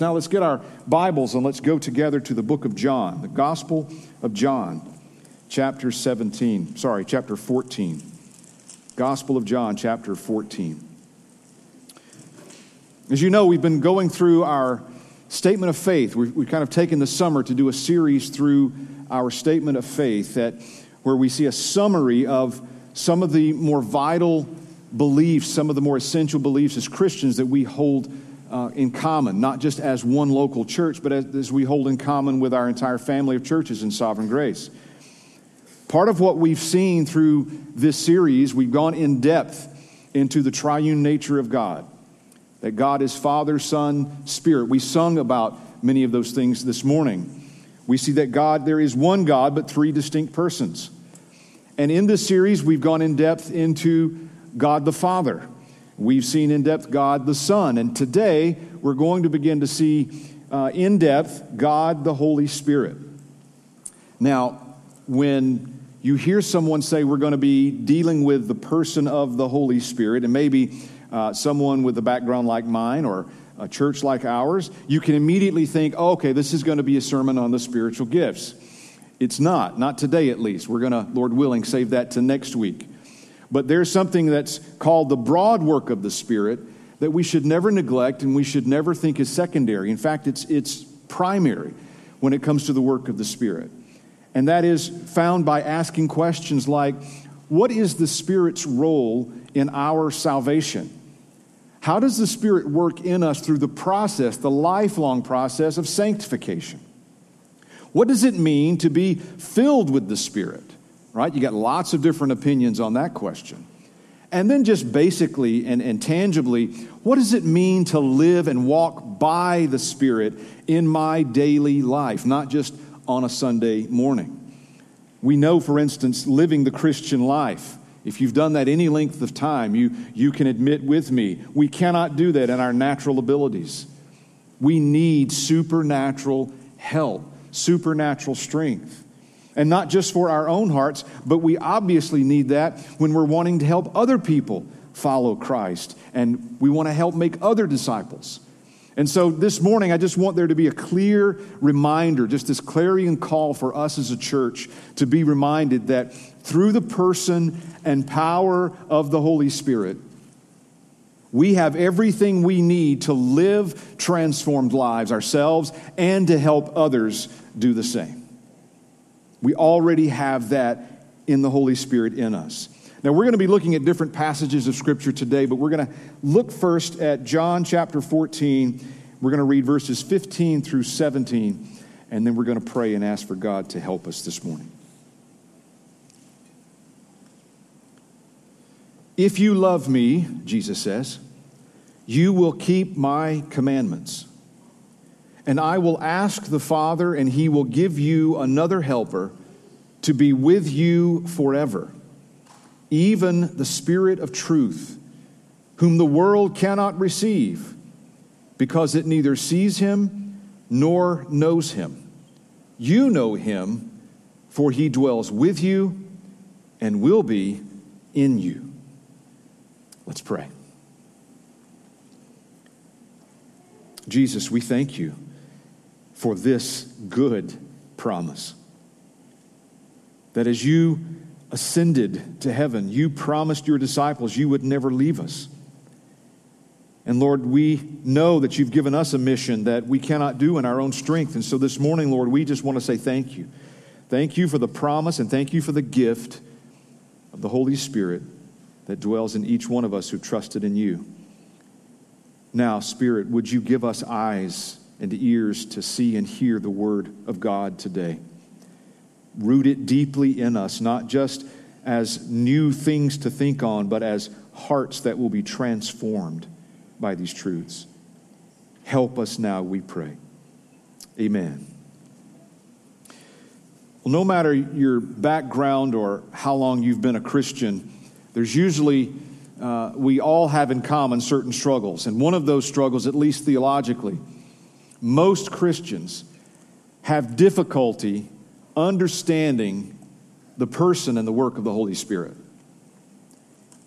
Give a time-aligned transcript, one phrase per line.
[0.00, 3.28] Now let's get our Bibles and let's go together to the book of John, the
[3.28, 4.80] Gospel of John,
[5.48, 6.76] chapter 17.
[6.76, 8.00] Sorry, chapter 14.
[8.94, 10.84] Gospel of John, chapter 14.
[13.10, 14.84] As you know, we've been going through our
[15.28, 16.14] statement of faith.
[16.14, 18.72] We've, we've kind of taken the summer to do a series through
[19.10, 20.54] our statement of faith that
[21.02, 22.60] where we see a summary of
[22.92, 24.48] some of the more vital
[24.96, 28.12] beliefs, some of the more essential beliefs as Christians that we hold
[28.50, 31.96] uh, in common, not just as one local church, but as, as we hold in
[31.96, 34.70] common with our entire family of churches in Sovereign Grace.
[35.88, 39.74] Part of what we've seen through this series, we've gone in depth
[40.14, 41.86] into the triune nature of God.
[42.60, 44.68] That God is Father, Son, Spirit.
[44.68, 47.48] We sung about many of those things this morning.
[47.86, 50.90] We see that God, there is one God, but three distinct persons.
[51.78, 55.48] And in this series, we've gone in depth into God the Father.
[55.98, 60.08] We've seen in depth God the Son, and today we're going to begin to see
[60.48, 62.96] uh, in depth God the Holy Spirit.
[64.20, 64.76] Now,
[65.08, 69.48] when you hear someone say we're going to be dealing with the person of the
[69.48, 73.26] Holy Spirit, and maybe uh, someone with a background like mine or
[73.58, 76.96] a church like ours, you can immediately think, oh, okay, this is going to be
[76.96, 78.54] a sermon on the spiritual gifts.
[79.18, 80.68] It's not, not today at least.
[80.68, 82.87] We're going to, Lord willing, save that to next week.
[83.50, 86.60] But there's something that's called the broad work of the Spirit
[87.00, 89.90] that we should never neglect and we should never think is secondary.
[89.90, 91.72] In fact, it's, it's primary
[92.20, 93.70] when it comes to the work of the Spirit.
[94.34, 96.94] And that is found by asking questions like
[97.48, 100.94] what is the Spirit's role in our salvation?
[101.80, 106.80] How does the Spirit work in us through the process, the lifelong process of sanctification?
[107.92, 110.67] What does it mean to be filled with the Spirit?
[111.18, 111.34] Right?
[111.34, 113.66] You got lots of different opinions on that question.
[114.30, 116.66] And then, just basically and, and tangibly,
[117.02, 120.34] what does it mean to live and walk by the Spirit
[120.68, 122.74] in my daily life, not just
[123.08, 124.34] on a Sunday morning?
[125.20, 127.76] We know, for instance, living the Christian life.
[128.04, 131.66] If you've done that any length of time, you, you can admit with me, we
[131.66, 133.86] cannot do that in our natural abilities.
[134.60, 139.04] We need supernatural help, supernatural strength
[139.58, 143.58] and not just for our own hearts, but we obviously need that when we're wanting
[143.58, 148.38] to help other people follow Christ and we want to help make other disciples.
[148.96, 152.60] And so this morning, I just want there to be a clear reminder, just this
[152.60, 158.06] clarion call for us as a church to be reminded that through the person and
[158.06, 159.96] power of the Holy Spirit,
[161.32, 167.26] we have everything we need to live transformed lives ourselves and to help others
[167.58, 168.27] do the same.
[169.42, 172.68] We already have that in the Holy Spirit in us.
[173.02, 175.86] Now, we're going to be looking at different passages of Scripture today, but we're going
[175.86, 178.84] to look first at John chapter 14.
[179.20, 181.78] We're going to read verses 15 through 17,
[182.10, 184.70] and then we're going to pray and ask for God to help us this morning.
[189.16, 191.18] If you love me, Jesus says,
[192.06, 194.27] you will keep my commandments.
[195.48, 199.32] And I will ask the Father, and he will give you another helper
[200.02, 201.90] to be with you forever,
[202.90, 204.98] even the Spirit of truth,
[205.76, 207.74] whom the world cannot receive,
[208.58, 210.38] because it neither sees him
[210.68, 212.10] nor knows him.
[212.76, 213.90] You know him,
[214.50, 216.04] for he dwells with you
[216.78, 217.62] and will be
[218.12, 218.70] in you.
[220.04, 220.48] Let's pray.
[224.06, 225.14] Jesus, we thank you
[226.18, 227.56] for this good
[227.96, 228.54] promise.
[230.32, 230.98] That as you
[231.52, 235.46] ascended to heaven, you promised your disciples you would never leave us.
[237.06, 240.64] And Lord, we know that you've given us a mission that we cannot do in
[240.64, 241.36] our own strength.
[241.36, 243.48] And so this morning, Lord, we just want to say thank you.
[244.08, 246.40] Thank you for the promise and thank you for the gift
[247.32, 248.22] of the Holy Spirit
[248.86, 251.06] that dwells in each one of us who trusted in you.
[252.52, 257.14] Now, Spirit, would you give us eyes and ears to see and hear the word
[257.26, 258.18] of God today.
[259.36, 261.44] Root it deeply in us, not just
[261.84, 266.46] as new things to think on, but as hearts that will be transformed
[266.98, 267.86] by these truths.
[268.84, 270.16] Help us now, we pray.
[271.20, 271.66] Amen.
[274.02, 277.92] Well, no matter your background or how long you've been a Christian,
[278.32, 279.12] there's usually,
[279.60, 282.06] uh, we all have in common certain struggles.
[282.06, 284.18] And one of those struggles, at least theologically,
[285.00, 286.24] most Christians
[287.02, 288.28] have difficulty
[288.76, 289.98] understanding
[290.56, 292.36] the person and the work of the Holy Spirit.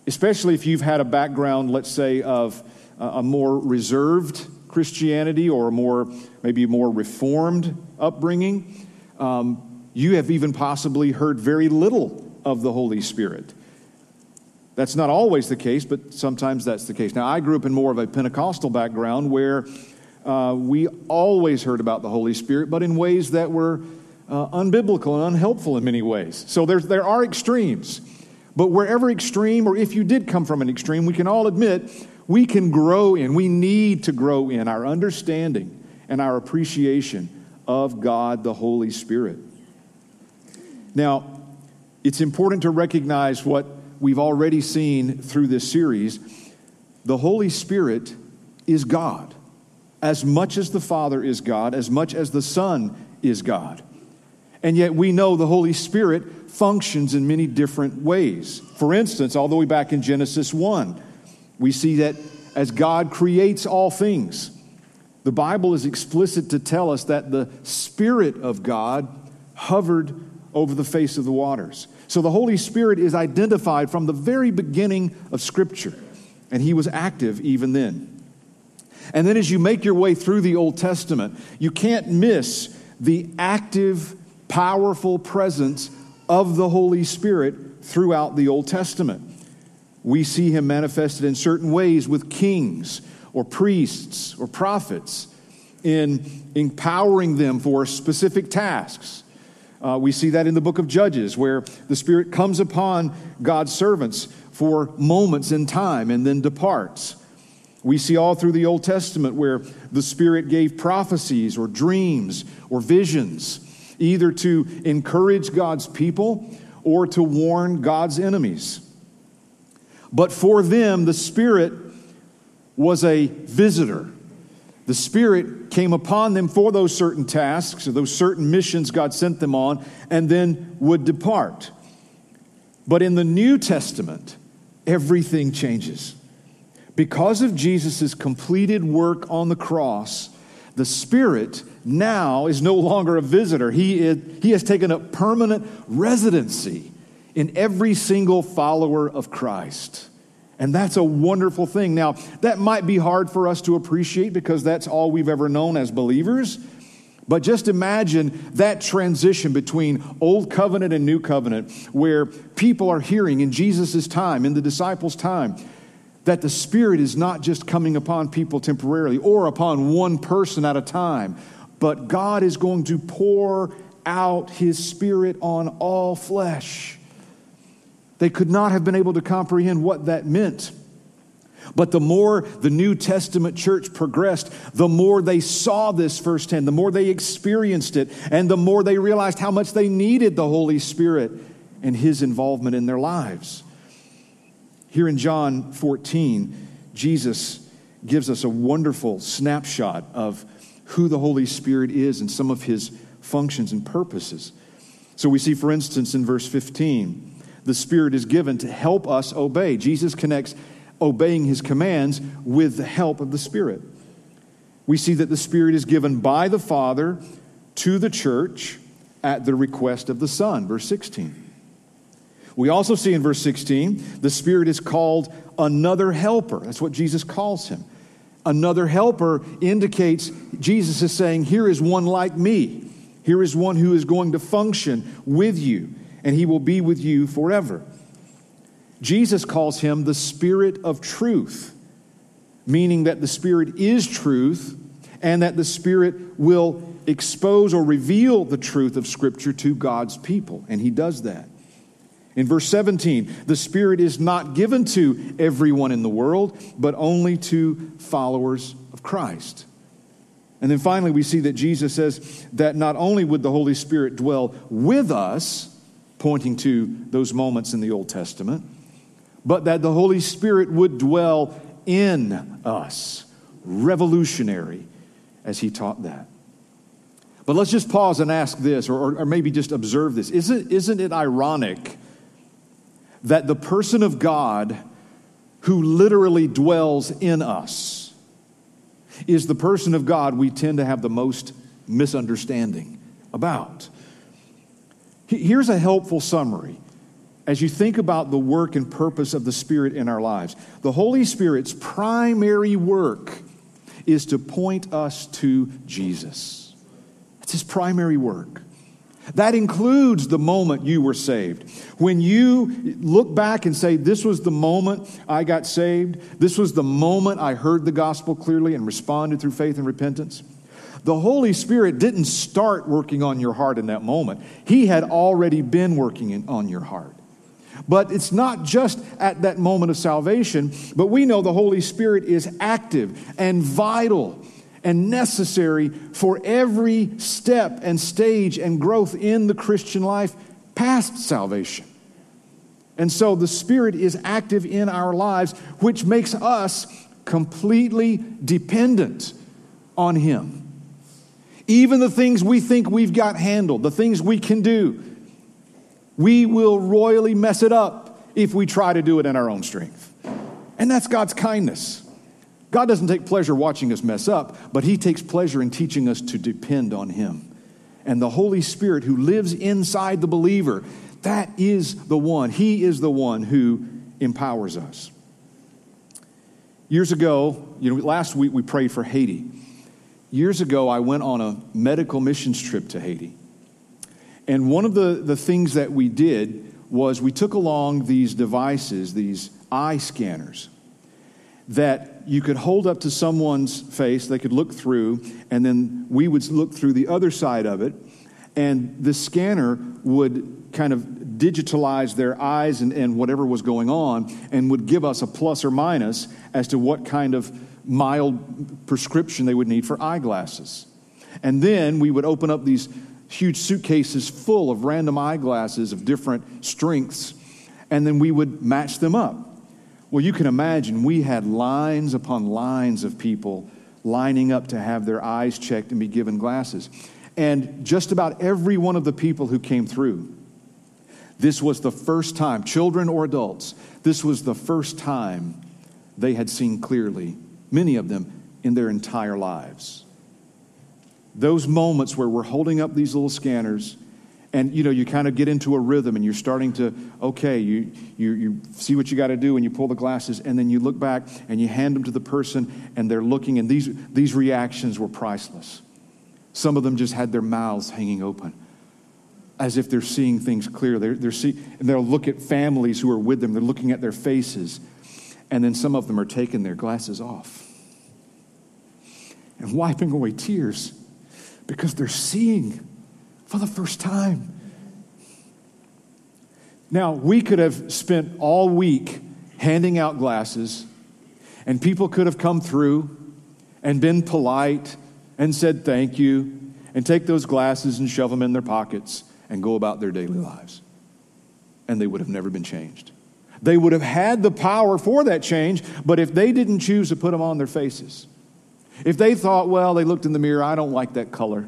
[0.08, 2.63] Especially if you've had a background, let's say, of
[2.98, 6.08] a more reserved Christianity or a more,
[6.44, 8.88] maybe more reformed upbringing,
[9.19, 13.54] um, you have even possibly heard very little of the Holy Spirit.
[14.75, 17.13] That's not always the case, but sometimes that's the case.
[17.13, 19.66] Now, I grew up in more of a Pentecostal background where
[20.26, 23.82] uh, we always heard about the Holy Spirit, but in ways that were
[24.30, 26.46] uh, unbiblical and unhelpful in many ways.
[26.48, 28.02] So there's, there are extremes.
[28.56, 31.90] But wherever extreme, or if you did come from an extreme, we can all admit
[32.28, 37.30] we can grow in, we need to grow in our understanding and our appreciation
[37.68, 39.38] of God the Holy Spirit.
[40.94, 41.42] Now,
[42.04, 43.66] it's important to recognize what
[44.00, 46.20] we've already seen through this series.
[47.06, 48.16] The Holy Spirit
[48.68, 49.34] is God.
[50.01, 53.83] As much as the Father is God, as much as the Son is God.
[54.63, 58.59] And yet we know the Holy Spirit functions in many different ways.
[58.75, 61.01] For instance, all the way back in Genesis 1,
[61.59, 62.15] we see that
[62.56, 64.51] as God creates all things,
[65.24, 69.07] the Bible is explicit to tell us that the Spirit of God
[69.53, 70.13] hovered
[70.53, 71.88] over the face of the waters.
[72.07, 75.94] So the Holy Spirit is identified from the very beginning of Scripture,
[76.50, 78.21] and He was active even then.
[79.13, 83.30] And then as you make your way through the Old Testament, you can't miss the
[83.38, 84.16] active,
[84.48, 85.90] powerful presence
[86.30, 89.22] of the Holy Spirit throughout the Old Testament.
[90.04, 93.02] We see him manifested in certain ways with kings
[93.34, 95.28] or priests or prophets
[95.84, 99.24] in empowering them for specific tasks.
[99.81, 103.74] Uh, we see that in the book of Judges, where the Spirit comes upon God's
[103.74, 107.16] servants for moments in time and then departs.
[107.83, 109.60] We see all through the Old Testament where
[109.92, 113.60] the Spirit gave prophecies or dreams or visions,
[113.98, 116.50] either to encourage God's people
[116.83, 118.81] or to warn God's enemies.
[120.12, 121.74] But for them, the Spirit
[122.75, 124.10] was a visitor.
[124.86, 129.39] The Spirit came upon them for those certain tasks or those certain missions God sent
[129.39, 131.72] them on and then would depart.
[132.88, 134.36] But in the New Testament,
[134.86, 136.16] everything changes.
[137.01, 140.30] Because of Jesus' completed work on the cross,
[140.75, 143.71] the Spirit now is no longer a visitor.
[143.71, 146.92] He, is, he has taken up permanent residency
[147.33, 150.09] in every single follower of Christ.
[150.59, 151.95] And that's a wonderful thing.
[151.95, 155.77] Now, that might be hard for us to appreciate because that's all we've ever known
[155.77, 156.59] as believers.
[157.27, 163.39] But just imagine that transition between Old Covenant and New Covenant, where people are hearing
[163.39, 165.56] in Jesus' time, in the disciples' time,
[166.26, 170.78] that the Spirit is not just coming upon people temporarily or upon one person at
[170.78, 171.36] a time,
[171.80, 173.76] but God is going to pour
[174.06, 176.98] out His Spirit on all flesh.
[178.20, 180.72] They could not have been able to comprehend what that meant.
[181.76, 186.72] But the more the New Testament church progressed, the more they saw this firsthand, the
[186.72, 190.80] more they experienced it, and the more they realized how much they needed the Holy
[190.80, 191.32] Spirit
[191.84, 193.64] and His involvement in their lives.
[194.92, 197.68] Here in John 14, Jesus
[198.06, 200.46] gives us a wonderful snapshot of
[200.84, 202.92] who the Holy Spirit is and some of His
[203.22, 204.52] functions and purposes.
[205.16, 209.32] So we see, for instance, in verse 15, the Spirit is given to help us
[209.32, 209.78] obey.
[209.78, 210.56] Jesus connects
[211.00, 213.82] obeying his commands with the help of the Spirit.
[214.88, 217.18] We see that the Spirit is given by the Father
[217.76, 218.77] to the church
[219.24, 221.50] at the request of the Son, verse 16.
[222.62, 226.60] We also see in verse 16, the Spirit is called another helper.
[226.60, 227.84] That's what Jesus calls him.
[228.46, 232.88] Another helper indicates Jesus is saying, Here is one like me.
[233.24, 237.00] Here is one who is going to function with you and he will be with
[237.00, 237.84] you forever.
[239.01, 241.74] Jesus calls him the Spirit of truth,
[242.68, 244.80] meaning that the Spirit is truth
[245.24, 250.63] and that the Spirit will expose or reveal the truth of Scripture to God's people,
[250.70, 251.50] and he does that.
[252.36, 257.38] In verse 17, the Spirit is not given to everyone in the world, but only
[257.38, 259.66] to followers of Christ.
[260.62, 264.16] And then finally, we see that Jesus says that not only would the Holy Spirit
[264.16, 265.76] dwell with us,
[266.20, 268.64] pointing to those moments in the Old Testament,
[269.44, 273.26] but that the Holy Spirit would dwell in us.
[273.66, 274.86] Revolutionary
[275.44, 276.28] as he taught that.
[277.46, 280.30] But let's just pause and ask this, or, or maybe just observe this.
[280.30, 281.98] Isn't, isn't it ironic
[283.24, 284.78] that the person of God
[285.62, 288.13] who literally dwells in us
[289.28, 291.54] is the person of God we tend to have the most
[291.88, 293.00] misunderstanding
[293.34, 293.90] about?
[295.28, 296.78] Here's a helpful summary
[297.48, 300.56] as you think about the work and purpose of the Spirit in our lives.
[300.82, 303.42] The Holy Spirit's primary work
[304.06, 306.75] is to point us to Jesus.
[307.40, 308.62] That's his primary work.
[309.36, 311.70] That includes the moment you were saved.
[312.00, 316.74] When you look back and say, This was the moment I got saved, this was
[316.74, 320.44] the moment I heard the gospel clearly and responded through faith and repentance.
[321.04, 325.62] The Holy Spirit didn't start working on your heart in that moment, He had already
[325.62, 327.16] been working in, on your heart.
[327.88, 332.25] But it's not just at that moment of salvation, but we know the Holy Spirit
[332.25, 334.44] is active and vital
[334.84, 340.36] and necessary for every step and stage and growth in the Christian life
[340.76, 341.86] past salvation.
[342.98, 346.88] And so the Spirit is active in our lives, which makes us
[347.26, 349.34] completely dependent
[349.98, 350.68] on Him.
[351.68, 355.04] Even the things we think we've got handled, the things we can do,
[356.18, 359.64] we will royally mess it up if we try to do it in our own
[359.64, 360.14] strength.
[360.78, 362.04] And that's God's kindness.
[362.72, 366.22] God doesn't take pleasure watching us mess up, but He takes pleasure in teaching us
[366.22, 367.54] to depend on Him.
[368.06, 370.84] And the Holy Spirit who lives inside the believer,
[371.22, 372.50] that is the one.
[372.50, 373.86] He is the one who
[374.20, 375.12] empowers us.
[376.88, 379.46] Years ago, you know, last week we prayed for Haiti.
[380.32, 383.36] Years ago, I went on a medical missions trip to Haiti.
[384.48, 389.13] And one of the, the things that we did was we took along these devices,
[389.13, 390.70] these eye scanners
[391.68, 396.27] that you could hold up to someone's face, they could look through, and then we
[396.27, 397.94] would look through the other side of it,
[398.56, 404.32] and the scanner would kind of digitalize their eyes and, and whatever was going on
[404.51, 407.51] and would give us a plus or minus as to what kind of
[407.86, 410.86] mild prescription they would need for eyeglasses.
[411.44, 412.89] And then we would open up these
[413.30, 417.34] huge suitcases full of random eyeglasses of different strengths,
[417.89, 419.50] and then we would match them up.
[420.12, 423.70] Well, you can imagine we had lines upon lines of people
[424.03, 426.89] lining up to have their eyes checked and be given glasses.
[427.38, 430.36] And just about every one of the people who came through,
[431.39, 435.62] this was the first time, children or adults, this was the first time
[436.18, 437.38] they had seen clearly,
[437.72, 440.03] many of them in their entire lives.
[441.34, 443.96] Those moments where we're holding up these little scanners
[444.53, 447.60] and you know you kind of get into a rhythm and you're starting to okay
[447.60, 450.58] you, you, you see what you got to do and you pull the glasses and
[450.58, 453.70] then you look back and you hand them to the person and they're looking and
[453.70, 455.81] these, these reactions were priceless.
[456.53, 458.53] Some of them just had their mouths hanging open
[459.58, 460.98] as if they're seeing things clear.
[460.98, 463.53] They're, they're see, and they'll look at families who are with them.
[463.53, 464.79] They're looking at their faces
[465.51, 467.67] and then some of them are taking their glasses off
[469.60, 470.93] and wiping away tears
[471.67, 472.88] because they're seeing
[473.51, 474.50] for the first time.
[476.89, 479.20] Now, we could have spent all week
[479.58, 480.86] handing out glasses,
[481.65, 483.34] and people could have come through
[483.84, 484.96] and been polite
[485.38, 489.62] and said thank you and take those glasses and shove them in their pockets and
[489.62, 490.81] go about their daily lives.
[491.89, 493.12] And they would have never been changed.
[493.62, 497.17] They would have had the power for that change, but if they didn't choose to
[497.17, 498.27] put them on their faces,
[499.03, 501.67] if they thought, well, they looked in the mirror, I don't like that color,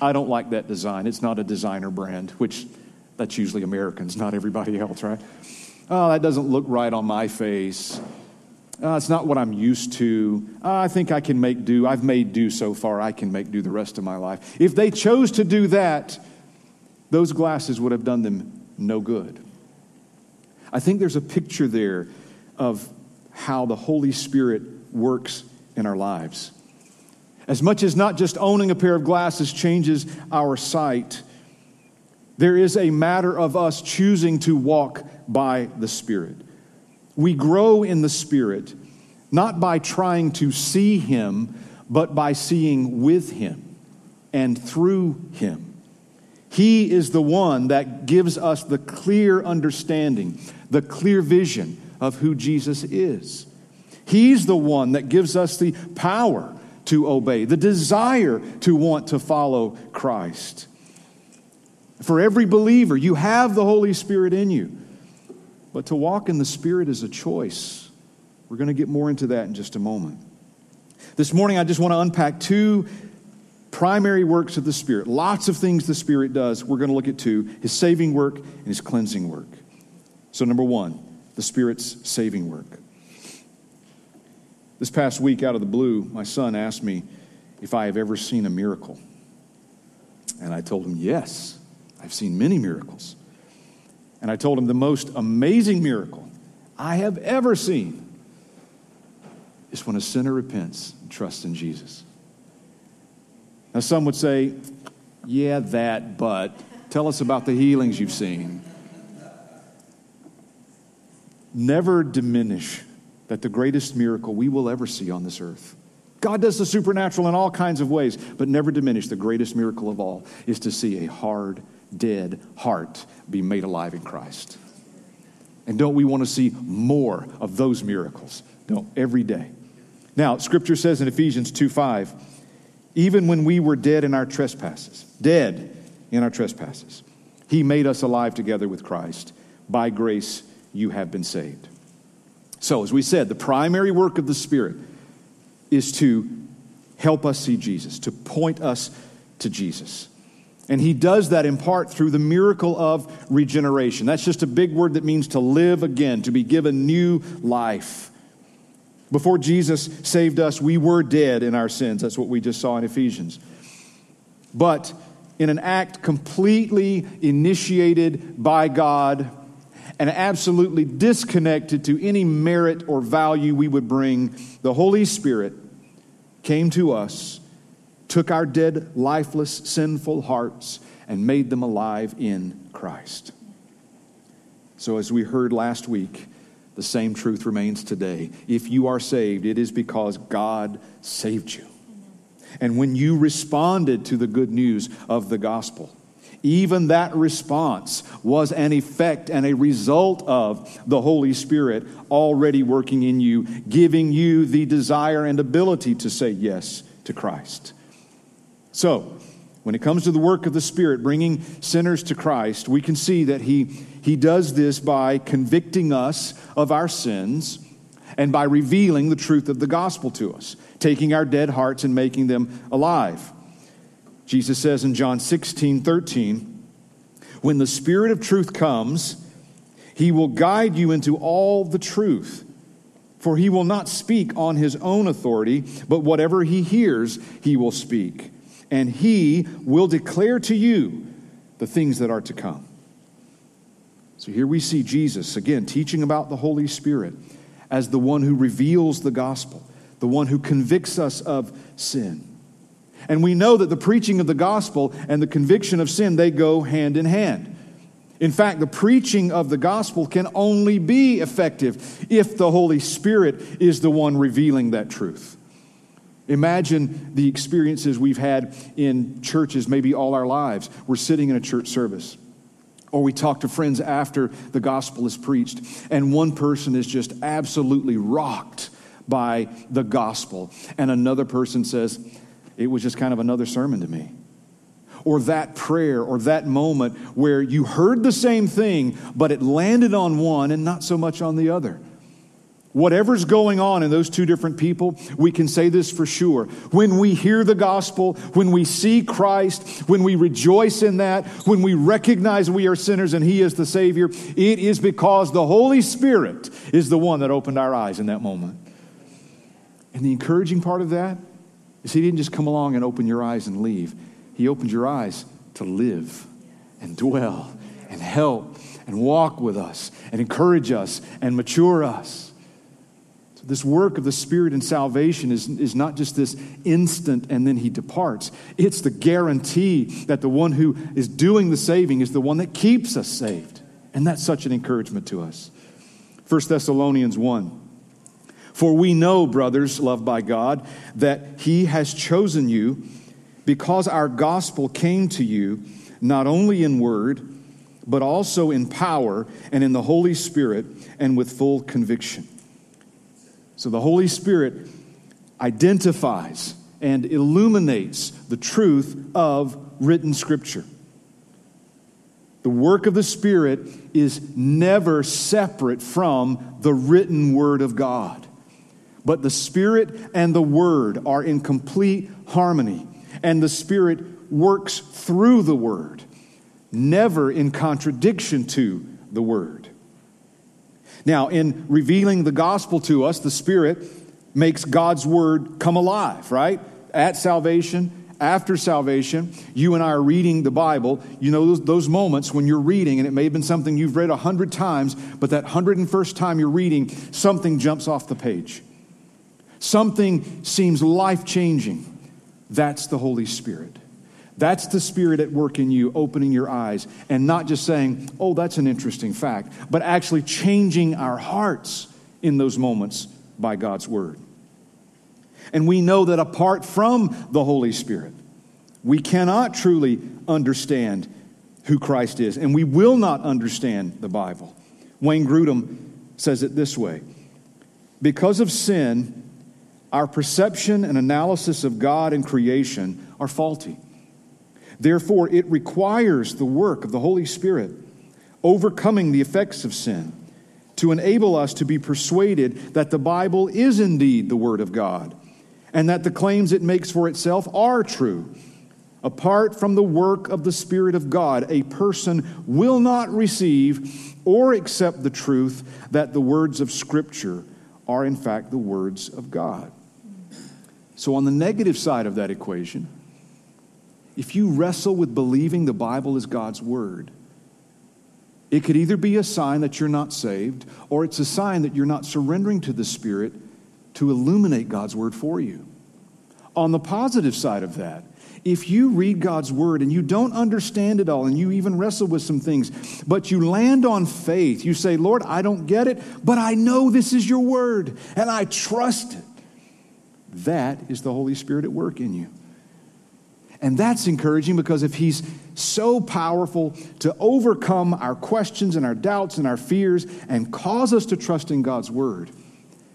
[0.00, 1.06] I don't like that design.
[1.06, 2.66] It's not a designer brand, which
[3.16, 5.20] that's usually Americans, not everybody else, right?
[5.90, 8.00] Oh, that doesn't look right on my face.
[8.82, 10.48] Uh, it's not what I'm used to.
[10.64, 11.86] Uh, I think I can make do.
[11.86, 13.00] I've made do so far.
[13.00, 14.56] I can make do the rest of my life.
[14.58, 16.18] If they chose to do that,
[17.10, 19.44] those glasses would have done them no good.
[20.72, 22.08] I think there's a picture there
[22.56, 22.88] of
[23.32, 25.44] how the Holy Spirit works
[25.76, 26.52] in our lives.
[27.46, 31.22] As much as not just owning a pair of glasses changes our sight,
[32.38, 36.36] there is a matter of us choosing to walk by the Spirit.
[37.16, 38.74] We grow in the Spirit
[39.32, 41.54] not by trying to see Him,
[41.88, 43.76] but by seeing with Him
[44.32, 45.82] and through Him.
[46.50, 52.34] He is the one that gives us the clear understanding, the clear vision of who
[52.34, 53.46] Jesus is.
[54.04, 56.56] He's the one that gives us the power
[56.90, 60.66] to obey, the desire to want to follow Christ.
[62.02, 64.76] For every believer, you have the Holy Spirit in you.
[65.72, 67.88] But to walk in the Spirit is a choice.
[68.48, 70.18] We're going to get more into that in just a moment.
[71.14, 72.88] This morning, I just want to unpack two
[73.70, 75.06] primary works of the Spirit.
[75.06, 76.64] Lots of things the Spirit does.
[76.64, 79.46] We're going to look at two his saving work and his cleansing work.
[80.32, 80.98] So, number one,
[81.36, 82.79] the Spirit's saving work.
[84.80, 87.04] This past week, out of the blue, my son asked me
[87.60, 88.98] if I have ever seen a miracle.
[90.40, 91.58] And I told him, Yes,
[92.02, 93.14] I've seen many miracles.
[94.22, 96.28] And I told him the most amazing miracle
[96.78, 98.06] I have ever seen
[99.70, 102.02] is when a sinner repents and trusts in Jesus.
[103.74, 104.54] Now, some would say,
[105.26, 106.58] yeah, that, but
[106.88, 108.62] tell us about the healings you've seen.
[111.52, 112.82] Never diminish
[113.30, 115.76] that the greatest miracle we will ever see on this earth.
[116.20, 119.88] God does the supernatural in all kinds of ways, but never diminish the greatest miracle
[119.88, 121.62] of all is to see a hard,
[121.96, 124.58] dead heart be made alive in Christ.
[125.68, 128.42] And don't we want to see more of those miracles?
[128.68, 129.52] No, every day.
[130.16, 132.12] Now, scripture says in Ephesians 2 5,
[132.96, 135.76] even when we were dead in our trespasses, dead
[136.10, 137.04] in our trespasses,
[137.48, 139.32] he made us alive together with Christ.
[139.68, 141.68] By grace, you have been saved.
[142.60, 144.76] So, as we said, the primary work of the Spirit
[145.70, 146.28] is to
[146.98, 148.90] help us see Jesus, to point us
[149.38, 150.08] to Jesus.
[150.68, 154.06] And he does that in part through the miracle of regeneration.
[154.06, 158.10] That's just a big word that means to live again, to be given new life.
[159.10, 162.02] Before Jesus saved us, we were dead in our sins.
[162.02, 163.40] That's what we just saw in Ephesians.
[164.54, 164.92] But
[165.40, 169.28] in an act completely initiated by God
[169.98, 175.52] and absolutely disconnected to any merit or value we would bring, the Holy Spirit
[176.42, 177.40] came to us,
[178.08, 183.32] took our dead, lifeless, sinful hearts, and made them alive in Christ.
[184.76, 186.26] So, as we heard last week,
[186.74, 188.30] the same truth remains today.
[188.48, 191.66] If you are saved, it is because God saved you.
[192.60, 195.94] And when you responded to the good news of the gospel,
[196.42, 203.02] even that response was an effect and a result of the Holy Spirit already working
[203.02, 207.72] in you, giving you the desire and ability to say yes to Christ.
[208.72, 209.18] So,
[209.62, 212.96] when it comes to the work of the Spirit, bringing sinners to Christ, we can
[212.96, 217.58] see that He, he does this by convicting us of our sins
[218.16, 221.94] and by revealing the truth of the gospel to us, taking our dead hearts and
[221.94, 223.32] making them alive.
[224.30, 226.62] Jesus says in John 16, 13,
[227.42, 229.26] When the Spirit of truth comes,
[229.92, 232.44] He will guide you into all the truth.
[233.18, 237.72] For he will not speak on his own authority, but whatever he hears, he will
[237.72, 238.30] speak
[238.70, 241.06] and he will declare to you
[241.58, 242.66] the things that are to come.
[244.16, 247.14] So here we see Jesus, again, teaching about the Holy Spirit
[247.68, 252.29] as the one who reveals the gospel, the one who convicts us of sin.
[253.08, 256.30] And we know that the preaching of the gospel and the conviction of sin, they
[256.30, 257.56] go hand in hand.
[258.20, 263.40] In fact, the preaching of the gospel can only be effective if the Holy Spirit
[263.60, 265.38] is the one revealing that truth.
[266.28, 270.68] Imagine the experiences we've had in churches maybe all our lives.
[270.86, 272.18] We're sitting in a church service,
[272.92, 275.60] or we talk to friends after the gospel is preached,
[275.90, 278.70] and one person is just absolutely rocked
[279.08, 281.98] by the gospel, and another person says,
[282.56, 284.12] It was just kind of another sermon to me.
[285.04, 289.94] Or that prayer or that moment where you heard the same thing, but it landed
[289.94, 291.80] on one and not so much on the other.
[292.72, 296.44] Whatever's going on in those two different people, we can say this for sure.
[296.70, 301.62] When we hear the gospel, when we see Christ, when we rejoice in that, when
[301.62, 305.82] we recognize we are sinners and He is the Savior, it is because the Holy
[305.82, 308.56] Spirit is the one that opened our eyes in that moment.
[309.92, 311.18] And the encouraging part of that
[311.84, 313.94] He didn't just come along and open your eyes and leave,
[314.34, 316.26] He opened your eyes to live
[316.80, 317.56] and dwell
[317.88, 322.32] and help and walk with us and encourage us and mature us.
[323.36, 327.46] So this work of the Spirit in salvation is, is not just this instant and
[327.46, 328.30] then he departs.
[328.58, 332.52] It's the guarantee that the one who is doing the saving is the one that
[332.52, 333.60] keeps us saved.
[333.94, 335.50] And that's such an encouragement to us.
[336.28, 337.69] 1 Thessalonians 1.
[338.52, 342.82] For we know, brothers, loved by God, that he has chosen you
[343.44, 345.62] because our gospel came to you
[346.00, 347.20] not only in word,
[347.86, 350.66] but also in power and in the Holy Spirit
[350.98, 352.26] and with full conviction.
[353.56, 354.68] So the Holy Spirit
[355.40, 360.64] identifies and illuminates the truth of written Scripture.
[362.42, 363.60] The work of the Spirit
[363.92, 368.26] is never separate from the written Word of God.
[369.04, 372.86] But the Spirit and the Word are in complete harmony,
[373.22, 376.04] and the Spirit works through the Word,
[376.70, 379.68] never in contradiction to the Word.
[381.04, 383.78] Now, in revealing the gospel to us, the Spirit
[384.34, 386.60] makes God's word come alive, right?
[386.92, 391.02] At salvation, after salvation, you and I are reading the Bible.
[391.20, 393.96] You know those, those moments when you're reading, and it may have been something you've
[393.96, 398.08] read a hundred times, but that hundred and first time you're reading, something jumps off
[398.08, 398.62] the page.
[399.60, 401.86] Something seems life changing,
[402.50, 403.76] that's the Holy Spirit.
[404.36, 408.34] That's the Spirit at work in you, opening your eyes, and not just saying, oh,
[408.34, 411.86] that's an interesting fact, but actually changing our hearts
[412.22, 413.06] in those moments
[413.38, 414.18] by God's Word.
[415.52, 418.14] And we know that apart from the Holy Spirit,
[418.82, 421.12] we cannot truly understand
[421.64, 424.56] who Christ is, and we will not understand the Bible.
[425.00, 425.76] Wayne Grudem
[426.16, 427.02] says it this way
[428.00, 429.19] Because of sin,
[429.92, 433.76] our perception and analysis of God and creation are faulty.
[434.78, 437.72] Therefore, it requires the work of the Holy Spirit,
[438.42, 440.12] overcoming the effects of sin,
[440.76, 445.14] to enable us to be persuaded that the Bible is indeed the Word of God
[445.72, 448.34] and that the claims it makes for itself are true.
[449.02, 454.52] Apart from the work of the Spirit of God, a person will not receive or
[454.52, 457.44] accept the truth that the words of Scripture
[457.88, 459.72] are, in fact, the words of God.
[461.00, 462.86] So, on the negative side of that equation,
[464.18, 467.10] if you wrestle with believing the Bible is God's Word,
[468.50, 471.74] it could either be a sign that you're not saved, or it's a sign that
[471.74, 473.32] you're not surrendering to the Spirit
[473.94, 475.66] to illuminate God's Word for you.
[476.54, 478.04] On the positive side of that,
[478.44, 482.08] if you read God's Word and you don't understand it all and you even wrestle
[482.08, 486.02] with some things, but you land on faith, you say, Lord, I don't get it,
[486.22, 489.24] but I know this is your Word and I trust it.
[490.32, 492.28] That is the Holy Spirit at work in you.
[493.62, 495.22] And that's encouraging because if He's
[495.54, 501.06] so powerful to overcome our questions and our doubts and our fears and cause us
[501.06, 502.30] to trust in God's Word,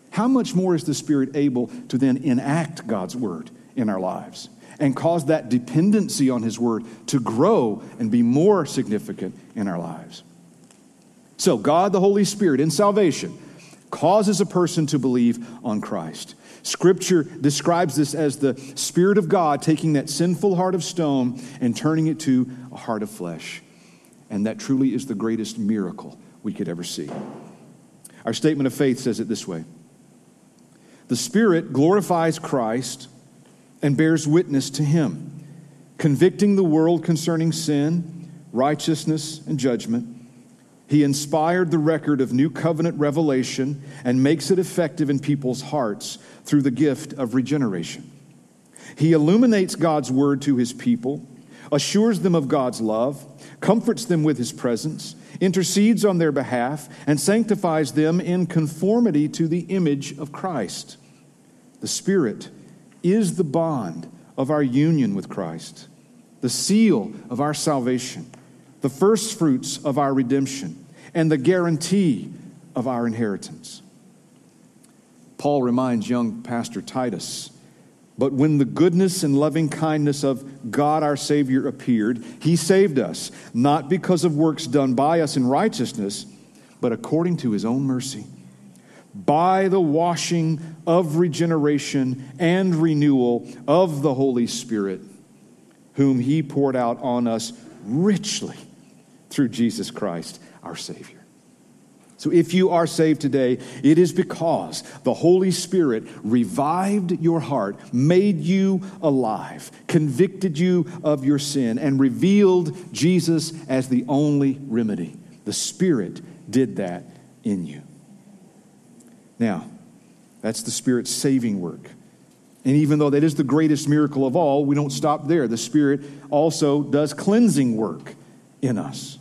[0.10, 4.50] how much more is the Spirit able to then enact God's Word in our lives
[4.80, 9.78] and cause that dependency on His Word to grow and be more significant in our
[9.78, 10.24] lives?
[11.38, 13.38] So, God the Holy Spirit in salvation
[13.92, 16.36] causes a person to believe on Christ.
[16.66, 21.78] Scripture describes this as the Spirit of God taking that sinful heart of stone and
[21.78, 23.62] turning it to a heart of flesh.
[24.32, 27.08] And that truly is the greatest miracle we could ever see.
[28.26, 29.64] Our statement of faith says it this way
[31.08, 33.10] The Spirit glorifies Christ
[33.84, 35.46] and bears witness to him,
[36.00, 40.15] convicting the world concerning sin, righteousness, and judgment
[40.88, 46.20] he inspired the record of new covenant revelation and makes it effective in people's hearts
[46.44, 48.12] through the gift of regeneration.
[48.96, 51.28] He illuminates God's word to his people,
[51.72, 53.26] assures them of God's love,
[53.60, 59.48] comforts them with his presence, intercedes on their behalf, and sanctifies them in conformity to
[59.48, 60.98] the image of Christ.
[61.82, 62.50] The Spirit
[63.02, 65.88] is the bond of our union with Christ,
[66.42, 68.30] the seal of our salvation
[68.86, 72.32] the first fruits of our redemption, and the guarantee
[72.76, 73.82] of our inheritance.
[75.40, 77.50] Paul reminds young Pastor Titus
[78.16, 83.32] But when the goodness and loving kindness of God our Savior appeared, he saved us,
[83.56, 86.28] not because of works done by us in righteousness,
[86.80, 88.28] but according to his own mercy,
[89.16, 95.02] by the washing of regeneration and renewal of the Holy Spirit,
[95.96, 97.52] whom he poured out on us
[97.84, 98.56] richly
[99.36, 101.20] through Jesus Christ, our Savior.
[102.18, 107.94] So, if you are saved today, it is because the Holy Spirit revived your heart,
[107.94, 115.18] made you alive, convicted you of your sin, and revealed Jesus as the only remedy.
[115.44, 117.04] The Spirit did that
[117.44, 117.82] in you.
[119.38, 119.70] Now,
[120.40, 121.90] that's the Spirit's saving work.
[122.64, 125.50] And even though that is the greatest miracle of all, we don't stop there.
[125.50, 128.16] The Spirit also does cleansing work
[128.62, 129.20] in us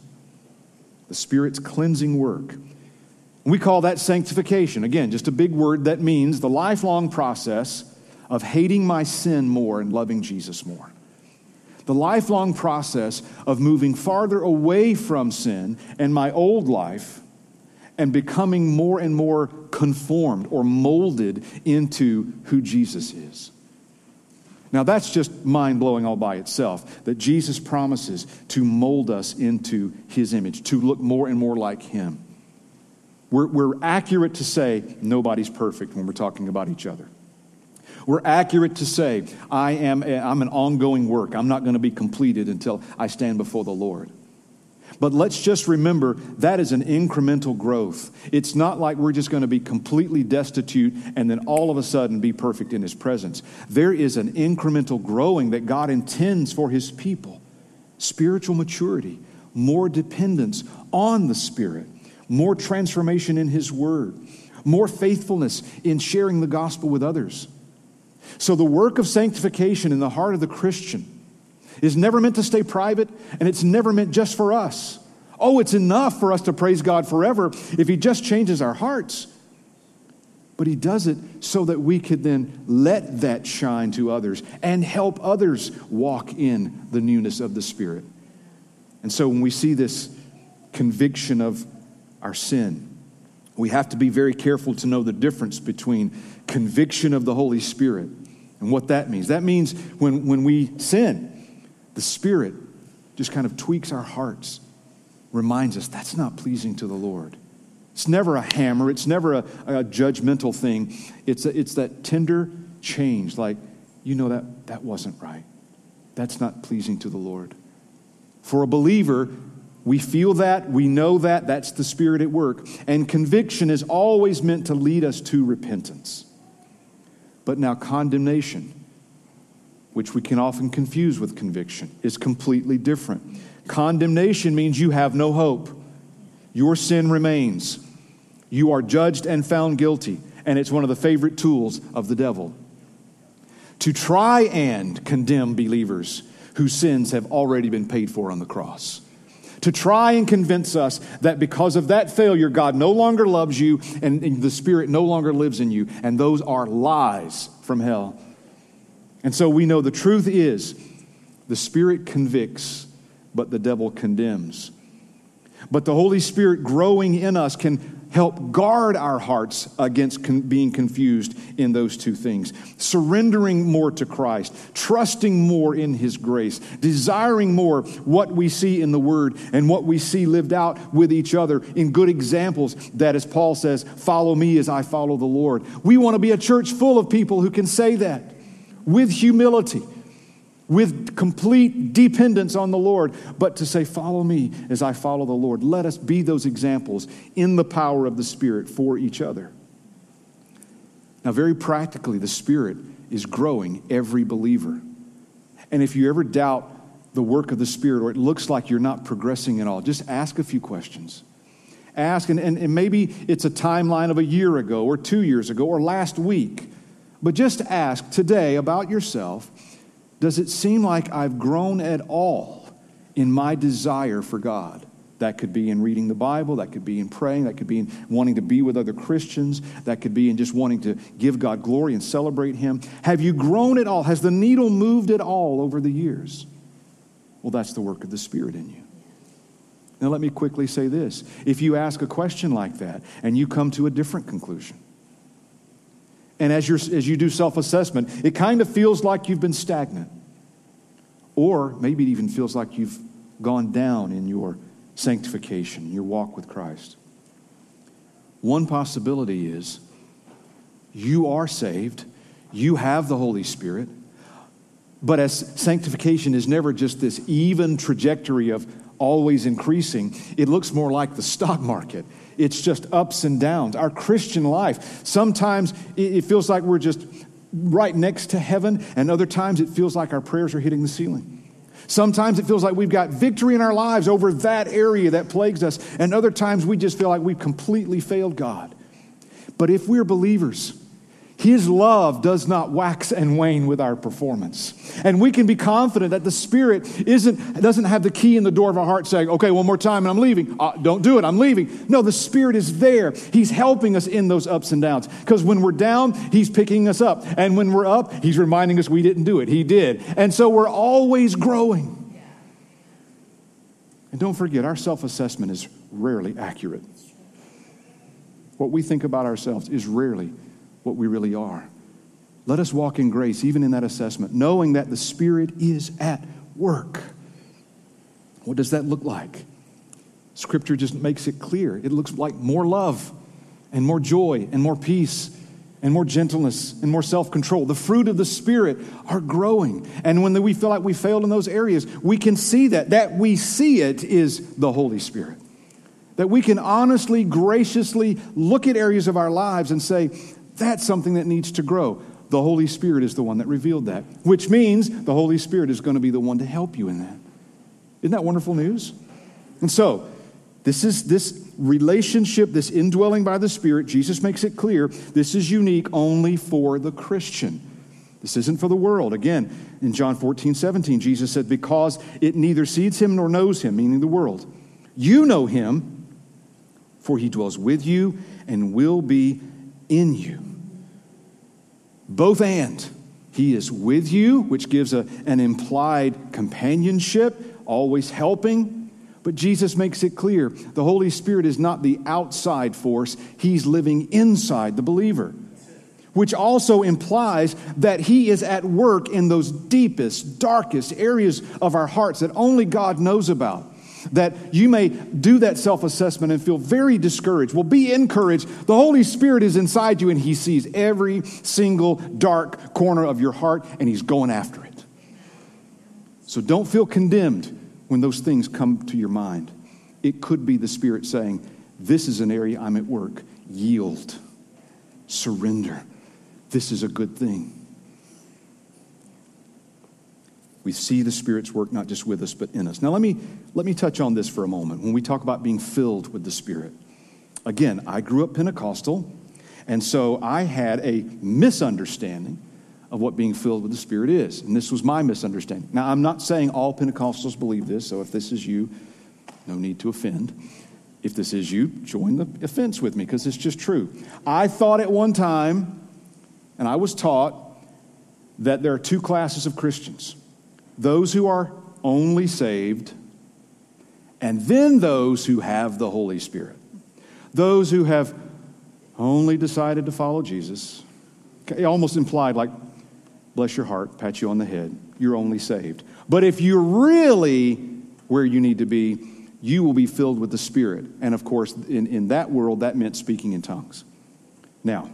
[1.08, 2.54] the Spirit's cleansing work.
[3.44, 4.84] We call that sanctification.
[4.84, 7.84] Again, just a big word that means the lifelong process
[8.30, 10.90] of hating my sin more and loving Jesus more.
[11.84, 17.20] The lifelong process of moving farther away from sin and my old life
[17.98, 23.50] and becoming more and more conformed or molded into who Jesus is.
[24.74, 29.92] Now, that's just mind blowing all by itself that Jesus promises to mold us into
[30.08, 32.18] his image, to look more and more like him.
[33.30, 37.08] We're, we're accurate to say nobody's perfect when we're talking about each other.
[38.04, 41.36] We're accurate to say, I am a, I'm an ongoing work.
[41.36, 44.10] I'm not going to be completed until I stand before the Lord.
[45.00, 48.10] But let's just remember that is an incremental growth.
[48.32, 51.82] It's not like we're just going to be completely destitute and then all of a
[51.82, 53.42] sudden be perfect in His presence.
[53.68, 57.40] There is an incremental growing that God intends for His people
[57.98, 59.18] spiritual maturity,
[59.54, 61.86] more dependence on the Spirit,
[62.28, 64.18] more transformation in His Word,
[64.64, 67.48] more faithfulness in sharing the gospel with others.
[68.38, 71.13] So, the work of sanctification in the heart of the Christian
[71.84, 74.98] is never meant to stay private, and it's never meant just for us.
[75.38, 79.26] Oh, it's enough for us to praise God forever if He just changes our hearts.
[80.56, 84.84] But He does it so that we could then let that shine to others and
[84.84, 88.04] help others walk in the newness of the Spirit.
[89.02, 90.08] And so when we see this
[90.72, 91.66] conviction of
[92.22, 92.90] our sin,
[93.56, 96.10] we have to be very careful to know the difference between
[96.46, 98.08] conviction of the Holy Spirit
[98.60, 99.28] and what that means.
[99.28, 101.33] That means when, when we sin,
[101.94, 102.54] the Spirit
[103.16, 104.60] just kind of tweaks our hearts,
[105.32, 107.36] reminds us that's not pleasing to the Lord.
[107.92, 110.96] It's never a hammer, it's never a, a judgmental thing.
[111.26, 113.56] It's, a, it's that tender change, like,
[114.02, 115.44] you know, that, that wasn't right.
[116.16, 117.54] That's not pleasing to the Lord.
[118.42, 119.30] For a believer,
[119.84, 122.66] we feel that, we know that, that's the Spirit at work.
[122.86, 126.24] And conviction is always meant to lead us to repentance.
[127.44, 128.83] But now, condemnation,
[129.94, 133.40] which we can often confuse with conviction, is completely different.
[133.66, 135.70] Condemnation means you have no hope,
[136.52, 137.78] your sin remains.
[138.50, 142.14] You are judged and found guilty, and it's one of the favorite tools of the
[142.14, 142.54] devil.
[143.80, 146.22] To try and condemn believers
[146.56, 149.00] whose sins have already been paid for on the cross
[149.64, 153.80] to try and convince us that because of that failure, God no longer loves you
[154.02, 155.88] and, the Spirit no longer lives in you.
[156.02, 158.20] And those are lies from hell.
[159.24, 160.78] And so we know the truth is
[161.48, 162.86] the Spirit convicts,
[163.34, 164.70] but the devil condemns.
[165.70, 170.70] But the Holy Spirit growing in us can help guard our hearts against con- being
[170.70, 172.52] confused in those two things.
[172.76, 178.92] Surrendering more to Christ, trusting more in His grace, desiring more what we see in
[178.92, 183.16] the Word and what we see lived out with each other in good examples that,
[183.16, 185.64] as Paul says, follow me as I follow the Lord.
[185.82, 188.33] We want to be a church full of people who can say that
[188.84, 189.82] with humility
[190.68, 195.32] with complete dependence on the Lord, but to say, Follow me as I follow the
[195.32, 195.62] Lord.
[195.62, 199.52] Let us be those examples in the power of the Spirit for each other.
[201.24, 202.76] Now, very practically, the Spirit
[203.10, 204.80] is growing every believer.
[205.70, 206.70] And if you ever doubt
[207.14, 210.08] the work of the Spirit or it looks like you're not progressing at all, just
[210.08, 211.22] ask a few questions.
[211.96, 215.48] Ask, and, and, and maybe it's a timeline of a year ago or two years
[215.48, 216.68] ago or last week,
[217.24, 219.50] but just ask today about yourself
[220.20, 222.68] does it seem like I've grown at all
[223.14, 224.86] in my desire for God?
[225.18, 227.78] That could be in reading the Bible, that could be in praying, that could be
[227.78, 231.38] in wanting to be with other Christians, that could be in just wanting to give
[231.38, 232.80] God glory and celebrate Him.
[233.02, 234.02] Have you grown at all?
[234.02, 236.46] Has the needle moved at all over the years?
[237.42, 238.82] Well, that's the work of the Spirit in you.
[240.00, 241.24] Now, let me quickly say this.
[241.46, 244.78] If you ask a question like that and you come to a different conclusion,
[246.38, 249.52] and as, you as you do self assessment, it kind of feels like you've been
[249.52, 250.10] stagnant.
[251.36, 252.98] Or maybe it even feels like you've
[253.42, 254.58] gone down in your
[254.94, 256.96] sanctification, your walk with Christ.
[258.40, 259.80] One possibility is
[260.92, 262.04] you are saved,
[262.52, 263.88] you have the Holy Spirit,
[265.02, 268.66] but as sanctification is never just this even trajectory of
[268.98, 272.04] always increasing, it looks more like the stock market.
[272.38, 273.76] It's just ups and downs.
[273.76, 277.06] Our Christian life, sometimes it feels like we're just
[277.52, 280.88] right next to heaven, and other times it feels like our prayers are hitting the
[280.88, 281.52] ceiling.
[281.86, 285.62] Sometimes it feels like we've got victory in our lives over that area that plagues
[285.62, 288.74] us, and other times we just feel like we've completely failed God.
[289.58, 290.72] But if we're believers,
[291.36, 294.72] his love does not wax and wane with our performance.
[295.04, 298.50] And we can be confident that the Spirit isn't, doesn't have the key in the
[298.50, 300.56] door of our heart saying, okay, one more time and I'm leaving.
[300.58, 301.86] Uh, don't do it, I'm leaving.
[301.88, 303.10] No, the Spirit is there.
[303.32, 305.08] He's helping us in those ups and downs.
[305.08, 307.24] Because when we're down, He's picking us up.
[307.36, 309.48] And when we're up, He's reminding us we didn't do it.
[309.48, 310.02] He did.
[310.16, 312.00] And so we're always growing.
[314.12, 316.84] And don't forget, our self assessment is rarely accurate.
[318.56, 320.32] What we think about ourselves is rarely
[320.84, 321.68] what we really are.
[322.46, 326.22] Let us walk in grace, even in that assessment, knowing that the Spirit is at
[326.54, 327.00] work.
[328.44, 329.44] What does that look like?
[330.34, 331.76] Scripture just makes it clear.
[331.76, 333.12] It looks like more love
[333.72, 335.30] and more joy and more peace
[335.80, 337.66] and more gentleness and more self control.
[337.66, 339.86] The fruit of the Spirit are growing.
[340.02, 342.90] And when we feel like we failed in those areas, we can see that.
[342.90, 345.38] That we see it is the Holy Spirit.
[346.16, 350.10] That we can honestly, graciously look at areas of our lives and say,
[350.56, 352.02] that's something that needs to grow.
[352.30, 355.80] The Holy Spirit is the one that revealed that, which means the Holy Spirit is
[355.80, 357.16] going to be the one to help you in that.
[358.02, 358.92] Isn't that wonderful news?
[359.60, 360.08] And so,
[360.64, 363.86] This is this relationship, this indwelling by the Spirit.
[363.86, 367.60] Jesus makes it clear this is unique only for the Christian.
[368.22, 369.12] This isn't for the world.
[369.12, 373.76] Again, in John 14, 17, Jesus said, Because it neither sees him nor knows him,
[373.76, 374.50] meaning the world.
[374.96, 376.06] You know him,
[377.00, 378.16] for he dwells with you
[378.48, 379.42] and will be
[379.98, 380.40] in you.
[382.08, 382.86] Both and.
[383.32, 387.34] He is with you, which gives a, an implied companionship,
[387.66, 388.92] always helping.
[389.24, 394.12] But Jesus makes it clear the Holy Spirit is not the outside force, He's living
[394.12, 395.34] inside the believer
[396.14, 401.86] which also implies that He is at work in those deepest, darkest areas of our
[401.86, 403.73] hearts that only God knows about.
[404.12, 407.54] That you may do that self assessment and feel very discouraged.
[407.54, 408.48] Well, be encouraged.
[408.66, 413.32] The Holy Spirit is inside you and He sees every single dark corner of your
[413.32, 414.84] heart and He's going after it.
[416.26, 419.50] So don't feel condemned when those things come to your mind.
[420.02, 423.22] It could be the Spirit saying, This is an area I'm at work.
[423.48, 424.16] Yield,
[425.06, 425.84] surrender
[426.54, 427.63] this is a good thing.
[430.64, 432.80] We see the Spirit's work not just with us, but in us.
[432.82, 433.16] Now, let me,
[433.54, 436.24] let me touch on this for a moment when we talk about being filled with
[436.24, 436.72] the Spirit.
[437.46, 439.12] Again, I grew up Pentecostal,
[439.68, 442.42] and so I had a misunderstanding
[442.90, 444.40] of what being filled with the Spirit is.
[444.40, 445.68] And this was my misunderstanding.
[445.72, 448.70] Now, I'm not saying all Pentecostals believe this, so if this is you,
[449.46, 450.32] no need to offend.
[451.02, 453.92] If this is you, join the offense with me because it's just true.
[454.26, 455.86] I thought at one time
[456.58, 457.34] and I was taught
[458.38, 460.16] that there are two classes of Christians
[460.78, 462.92] those who are only saved,
[464.20, 466.56] and then those who have the Holy Spirit.
[467.32, 468.14] Those who have
[468.98, 470.82] only decided to follow Jesus.
[471.48, 472.50] It almost implied, like,
[473.34, 475.82] bless your heart, pat you on the head, you're only saved.
[476.08, 477.56] But if you're really
[478.08, 478.98] where you need to be,
[479.42, 480.86] you will be filled with the Spirit.
[481.00, 483.84] And of course, in, in that world, that meant speaking in tongues.
[484.62, 484.90] Now,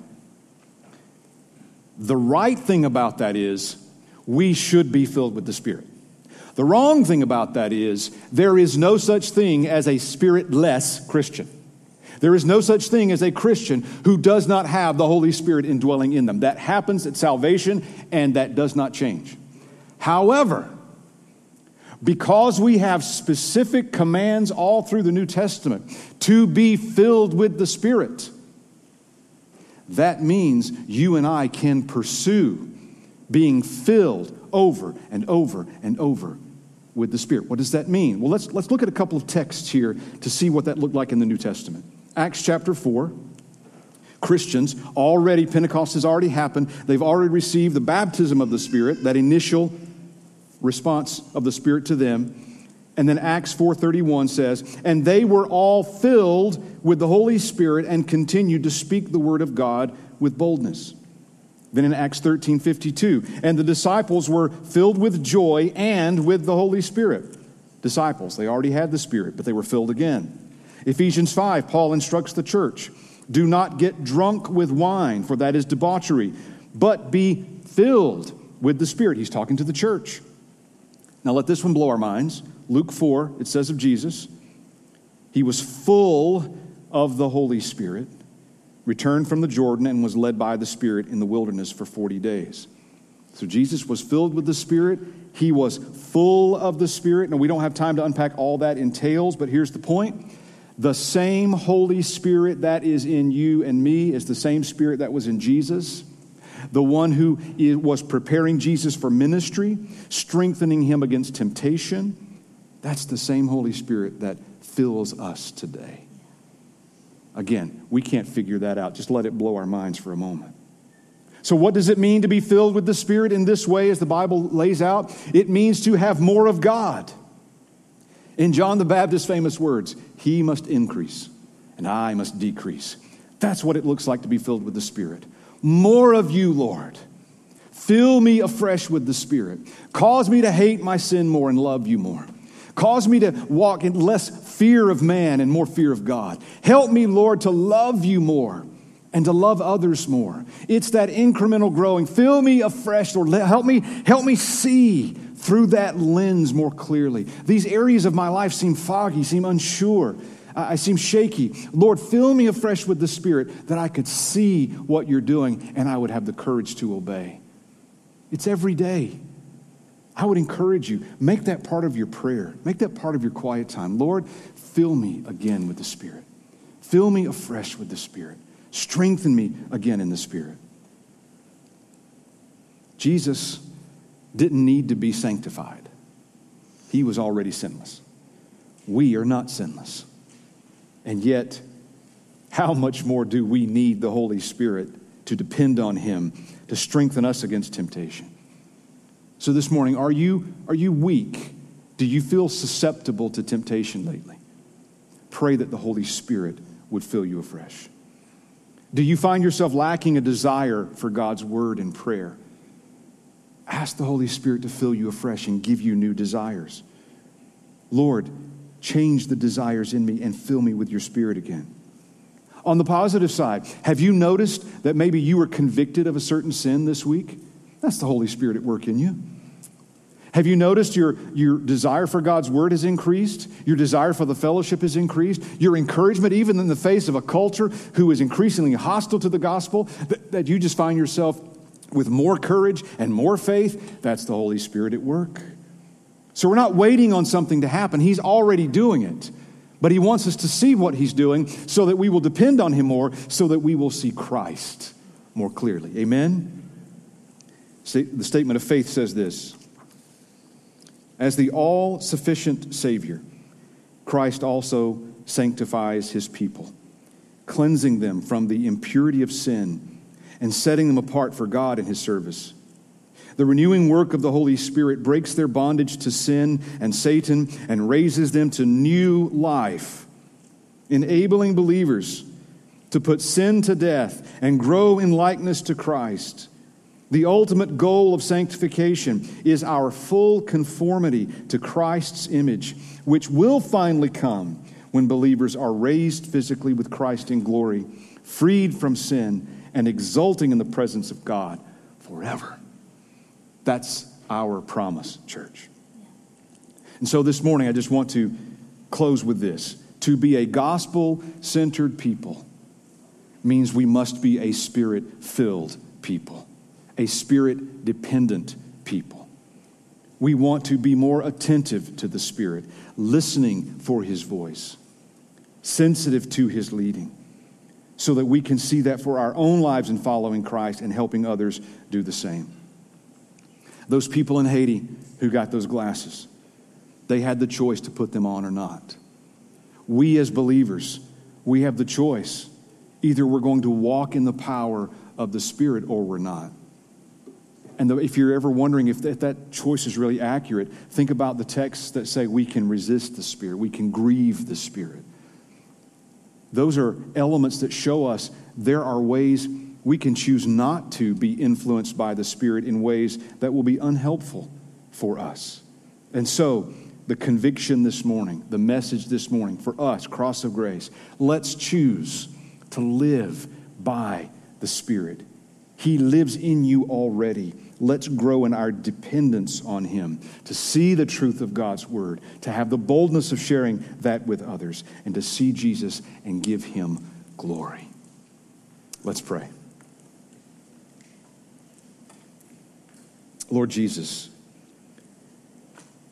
[1.98, 3.76] the right thing about that is
[4.30, 5.84] we should be filled with the Spirit.
[6.54, 11.48] The wrong thing about that is there is no such thing as a spiritless Christian.
[12.20, 15.64] There is no such thing as a Christian who does not have the Holy Spirit
[15.64, 16.40] indwelling in them.
[16.40, 19.36] That happens at salvation and that does not change.
[19.98, 20.70] However,
[22.02, 25.90] because we have specific commands all through the New Testament
[26.20, 28.30] to be filled with the Spirit,
[29.88, 32.70] that means you and I can pursue
[33.30, 36.38] being filled over and over and over
[36.94, 37.48] with the Spirit.
[37.48, 38.20] What does that mean?
[38.20, 40.94] Well, let's, let's look at a couple of texts here to see what that looked
[40.94, 41.84] like in the New Testament.
[42.16, 43.12] Acts chapter 4.
[44.20, 46.68] Christians, already, Pentecost has already happened.
[46.86, 49.72] They've already received the baptism of the Spirit, that initial
[50.60, 52.34] response of the Spirit to them.
[52.96, 58.06] And then Acts 4:31 says, "And they were all filled with the Holy Spirit and
[58.06, 60.94] continued to speak the word of God with boldness."
[61.72, 66.80] Then in Acts 13:52, "And the disciples were filled with joy and with the Holy
[66.80, 67.36] Spirit."
[67.82, 70.36] Disciples, they already had the Spirit, but they were filled again.
[70.84, 72.90] Ephesians 5, Paul instructs the church,
[73.30, 76.32] "Do not get drunk with wine, for that is debauchery,
[76.74, 80.20] but be filled with the Spirit." He's talking to the church.
[81.24, 82.42] Now let this one blow our minds.
[82.68, 84.28] Luke 4, it says of Jesus,
[85.30, 86.56] he was full
[86.90, 88.08] of the Holy Spirit,
[88.84, 92.18] returned from the Jordan, and was led by the Spirit in the wilderness for 40
[92.18, 92.68] days.
[93.34, 95.00] So Jesus was filled with the Spirit.
[95.34, 97.30] He was full of the Spirit.
[97.30, 100.32] Now, we don't have time to unpack all that entails, but here's the point.
[100.78, 105.12] The same Holy Spirit that is in you and me is the same Spirit that
[105.12, 106.04] was in Jesus
[106.72, 107.38] the one who
[107.78, 112.40] was preparing Jesus for ministry, strengthening him against temptation,
[112.82, 116.06] that's the same Holy Spirit that fills us today.
[117.40, 118.94] Again, we can't figure that out.
[118.94, 120.54] Just let it blow our minds for a moment.
[121.40, 123.98] So, what does it mean to be filled with the Spirit in this way, as
[123.98, 125.16] the Bible lays out?
[125.32, 127.10] It means to have more of God.
[128.36, 131.30] In John the Baptist's famous words, He must increase
[131.78, 132.98] and I must decrease.
[133.38, 135.24] That's what it looks like to be filled with the Spirit.
[135.62, 136.98] More of you, Lord.
[137.72, 139.60] Fill me afresh with the Spirit.
[139.94, 142.26] Cause me to hate my sin more and love you more.
[142.80, 146.42] Cause me to walk in less fear of man and more fear of God.
[146.64, 148.66] Help me, Lord, to love you more
[149.12, 150.46] and to love others more.
[150.66, 152.06] It's that incremental growing.
[152.06, 153.28] Fill me afresh, Lord.
[153.34, 157.24] Help me, help me see through that lens more clearly.
[157.44, 160.16] These areas of my life seem foggy, seem unsure.
[160.56, 161.54] I seem shaky.
[161.74, 165.86] Lord, fill me afresh with the Spirit that I could see what you're doing and
[165.86, 167.42] I would have the courage to obey.
[168.30, 169.20] It's every day.
[170.20, 172.54] I would encourage you, make that part of your prayer.
[172.62, 173.96] Make that part of your quiet time.
[173.96, 176.24] Lord, fill me again with the Spirit.
[176.82, 178.36] Fill me afresh with the Spirit.
[178.70, 180.58] Strengthen me again in the Spirit.
[182.98, 183.60] Jesus
[184.36, 185.88] didn't need to be sanctified,
[186.90, 188.02] he was already sinless.
[188.86, 190.04] We are not sinless.
[191.06, 191.62] And yet,
[192.50, 194.88] how much more do we need the Holy Spirit
[195.26, 196.32] to depend on Him
[196.68, 198.29] to strengthen us against temptation?
[199.40, 201.54] So, this morning, are you, are you weak?
[201.96, 204.36] Do you feel susceptible to temptation lately?
[205.30, 206.58] Pray that the Holy Spirit
[206.90, 207.88] would fill you afresh.
[208.92, 212.36] Do you find yourself lacking a desire for God's word and prayer?
[213.66, 216.82] Ask the Holy Spirit to fill you afresh and give you new desires.
[217.90, 218.28] Lord,
[218.82, 221.74] change the desires in me and fill me with your spirit again.
[222.66, 226.52] On the positive side, have you noticed that maybe you were convicted of a certain
[226.52, 227.38] sin this week?
[227.80, 229.16] That's the Holy Spirit at work in you.
[230.32, 233.48] Have you noticed your, your desire for God's word has increased?
[233.66, 235.42] Your desire for the fellowship has increased?
[235.58, 239.40] Your encouragement, even in the face of a culture who is increasingly hostile to the
[239.40, 241.40] gospel, that, that you just find yourself
[241.92, 244.00] with more courage and more faith?
[244.02, 245.42] That's the Holy Spirit at work.
[246.32, 249.30] So we're not waiting on something to happen, He's already doing it.
[249.80, 252.72] But He wants us to see what He's doing so that we will depend on
[252.72, 254.94] Him more, so that we will see Christ
[255.34, 255.98] more clearly.
[255.98, 256.59] Amen?
[257.92, 259.54] The statement of faith says this
[261.18, 263.20] as the all sufficient Savior,
[264.06, 266.72] Christ also sanctifies his people,
[267.46, 270.00] cleansing them from the impurity of sin
[270.40, 272.54] and setting them apart for God in his service.
[273.36, 277.88] The renewing work of the Holy Spirit breaks their bondage to sin and Satan and
[277.88, 280.06] raises them to new life,
[280.88, 282.24] enabling believers
[282.90, 286.49] to put sin to death and grow in likeness to Christ
[287.10, 294.08] the ultimate goal of sanctification is our full conformity to Christ's image, which will finally
[294.08, 297.84] come when believers are raised physically with Christ in glory,
[298.22, 301.60] freed from sin, and exulting in the presence of God
[301.98, 302.58] forever.
[303.64, 305.68] That's our promise, church.
[307.00, 308.34] And so this morning, I just want to
[308.90, 309.82] close with this.
[310.00, 312.46] To be a gospel centered people
[313.42, 316.46] means we must be a spirit filled people
[317.00, 319.26] a spirit dependent people.
[320.18, 322.66] We want to be more attentive to the Spirit,
[322.98, 324.76] listening for His voice,
[325.62, 327.10] sensitive to His leading,
[327.96, 331.24] so that we can see that for our own lives in following Christ and helping
[331.24, 332.52] others do the same.
[333.88, 334.86] Those people in Haiti
[335.20, 336.28] who got those glasses,
[337.08, 338.94] they had the choice to put them on or not.
[339.88, 341.00] We as believers,
[341.46, 342.46] we have the choice.
[343.00, 346.52] Either we're going to walk in the power of the Spirit or we're not.
[347.80, 351.38] And the, if you're ever wondering if if that choice is really accurate, think about
[351.38, 355.02] the texts that say we can resist the Spirit, we can grieve the Spirit.
[356.52, 359.48] Those are elements that show us there are ways
[359.82, 363.78] we can choose not to be influenced by the Spirit in ways that will be
[363.78, 364.52] unhelpful
[364.90, 365.62] for us.
[366.12, 366.74] And so,
[367.06, 372.28] the conviction this morning, the message this morning for us, Cross of Grace, let's choose
[372.72, 373.48] to live
[373.82, 374.28] by
[374.58, 375.22] the Spirit.
[375.80, 377.54] He lives in you already.
[377.80, 382.52] Let's grow in our dependence on Him to see the truth of God's Word, to
[382.52, 386.98] have the boldness of sharing that with others, and to see Jesus and give Him
[387.38, 387.88] glory.
[389.04, 389.48] Let's pray.
[393.48, 394.28] Lord Jesus,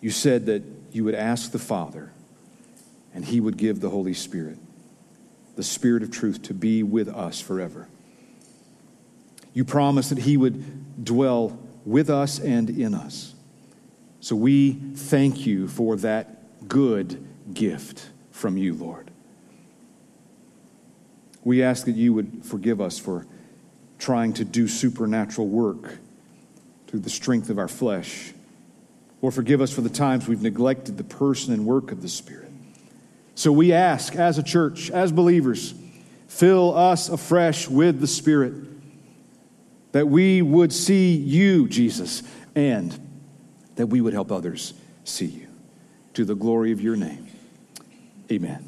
[0.01, 0.63] you said that
[0.93, 2.11] you would ask the Father,
[3.13, 4.57] and He would give the Holy Spirit,
[5.57, 7.87] the Spirit of truth, to be with us forever.
[9.55, 13.35] You promised that He would dwell with us and in us.
[14.21, 19.11] So we thank you for that good gift from you, Lord.
[21.45, 23.27] We ask that you would forgive us for
[23.99, 25.99] trying to do supernatural work
[26.87, 28.33] through the strength of our flesh,
[29.21, 32.51] or forgive us for the times we've neglected the person and work of the Spirit.
[33.35, 35.75] So we ask, as a church, as believers,
[36.27, 38.53] fill us afresh with the Spirit
[39.93, 42.23] that we would see you, Jesus,
[42.55, 42.99] and
[43.77, 44.75] that we would help others
[45.05, 45.47] see you.
[46.15, 47.29] To the glory of your name.
[48.31, 48.68] Amen.